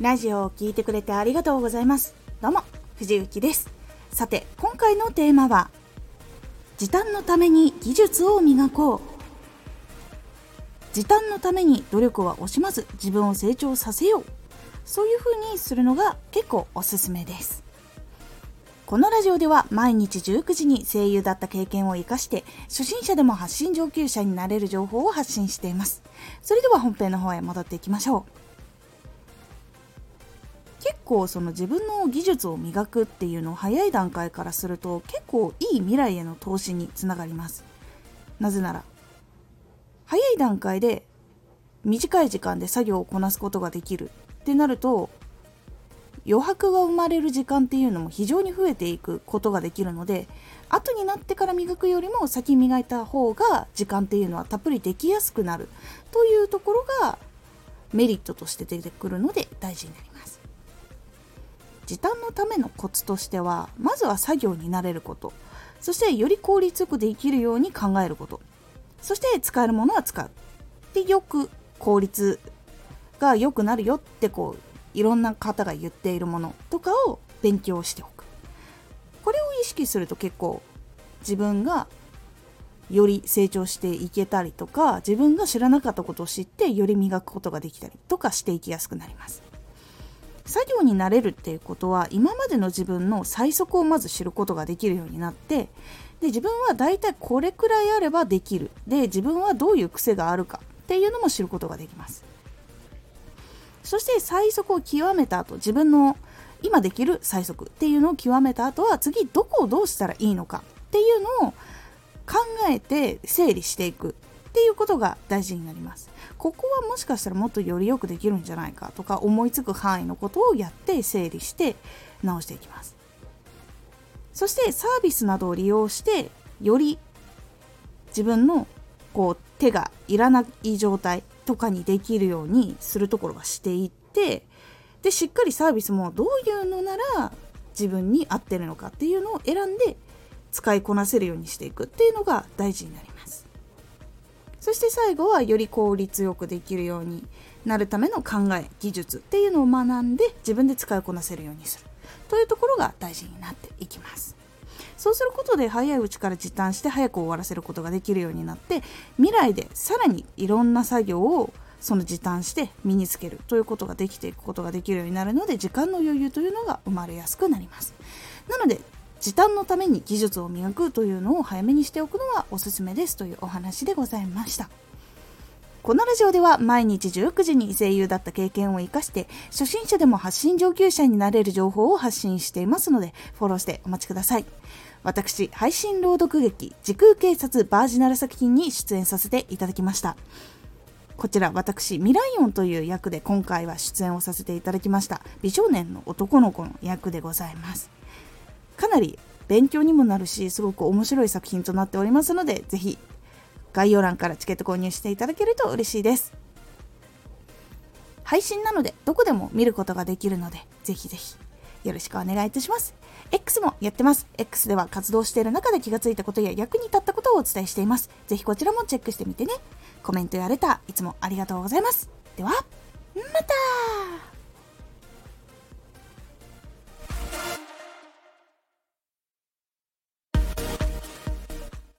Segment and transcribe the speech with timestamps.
[0.00, 2.14] ラジオを聴いてくれてありがとうございます。
[2.40, 2.62] どうも、
[2.98, 3.68] 藤幸です。
[4.12, 5.70] さて、今回のテーマは、
[6.76, 9.00] 時短のために技術を磨こう。
[10.92, 14.24] 時短のために努力は惜しまず自分を成長させよう。
[14.84, 17.64] そういう風にするのが結構おすすめです。
[18.86, 26.04] このラジオでは毎日19時に声優だった経験を活かして初心者でも発信上級者になれる情報を発信しています。
[26.40, 28.37] それでは本編の方へ戻っていきましょう。
[30.80, 37.64] 結構その自分の技術を磨くっていうのを早い段階からすると結構いい未来への投資につながります。
[38.38, 38.84] なぜなら
[40.06, 41.04] 早い段階で
[41.84, 44.10] 短い時間で作業をこなすことができる
[44.40, 45.10] ってなると
[46.26, 50.28] 余白が生まれる時間っていうのも非常に増えていくことができるので
[50.68, 55.68] 後になってから磨くよりも先磨いた方が時間っていうのはたっぷりできやすくなる
[56.12, 57.18] というところが
[57.94, 60.37] メリットとして出てくるので大事になります
[61.88, 65.32] 時短のためのコツとしてはまずは作業に慣れること。
[65.80, 68.42] そしてより効率よくできるように考えること。
[69.00, 70.30] そして使えるものは使う。
[70.92, 72.40] でよく効率
[73.18, 78.24] が良くなるよってこういろんな方が言っているものとかを勉強しておく。
[79.24, 80.60] これを意識すると結構
[81.20, 81.86] 自分が
[82.90, 89.47] より成長していけたりとか自分が知らなかったことを知ってより磨くことができたりとかしていきやすくなります。
[90.48, 95.68] 作業になれるっていうことは今までの自分の最速をまず知ることができるようになって
[96.20, 98.70] で自分は大体これくらいあればできる。
[98.86, 102.24] で自分はどういう癖があるかっていうのも知ることができます。
[103.84, 106.16] そして最速を極めた後自分の
[106.62, 111.52] 今できる最速っていうのを極めた後は次どこをどうしたらいいのかっていうのを
[112.26, 112.38] 考
[112.68, 114.14] えて整理していく。
[114.48, 116.10] っていうことが大事になります。
[116.36, 121.76] ここはもしかしたらもっとよりよくできるんじゃないかとか思いつく範囲のことをやって整理して
[122.22, 122.96] 直していきます。
[124.32, 126.30] そしてサービスなどを利用して
[126.62, 126.98] より
[128.08, 128.66] 自分の
[129.12, 134.46] こう手がいらない状態とかにできるようにするところはしていって
[135.02, 137.32] でしっかりサービスもどういうのなら
[137.70, 139.96] 自分に合ってるのかっていうのを選んで
[140.52, 143.47] 使いこなせるようにしていくっていうのが大事になります。
[144.68, 147.24] そして最後はより効率よくできるように
[147.64, 151.86] なるための考え技術っていうのを学んで自分で使いこなせるようにする
[152.28, 154.36] というところが大事になっていきます。
[154.98, 158.82] そうすることで早いうちから時短して早く終わらせることができるようになって
[159.16, 161.50] 未来でさらにいろんな作業を
[161.80, 167.94] その時短して身につけるということができていくことができるようになるので時間の余裕というのが生まれやすくなります。
[168.50, 168.82] なので
[169.20, 174.68] 時短のために技術を磨くというのを早めにしておくのはおすすめですというお話でございました
[175.82, 184.44] このラジオでは毎日19時に声優だった経験を活かして初心者でも発信上級者になれる情報を発信していますのでフォローしてお待ちください
[185.04, 190.16] 私、配信朗読劇、時空警察バージナル作品に出演させていただきました。
[191.16, 195.22] こちら私、ミライオンという役で今回は出演をさせていただきました。
[195.42, 197.90] 美少年の男の子の役でございます。
[198.78, 199.18] かなり
[199.48, 202.96] 勉強にもなるし、すごく面白い作品となっておりますので、ぜひ
[203.72, 206.32] 概要欄からチケット購入していただけると嬉しいです。
[208.24, 211.36] 配信なのでどこでも見ることができるので、ぜひぜひ
[211.84, 212.94] よろしくお願いいたします。
[213.30, 214.26] X もやってます。
[214.36, 218.10] X では活動している中で気がついたことや役に立ったことをお伝えしています。
[218.26, 219.54] ぜひこちらもチェックしてみてね。
[220.02, 222.08] コメントやレター、いつもありがとうございます。
[222.36, 223.54] では、また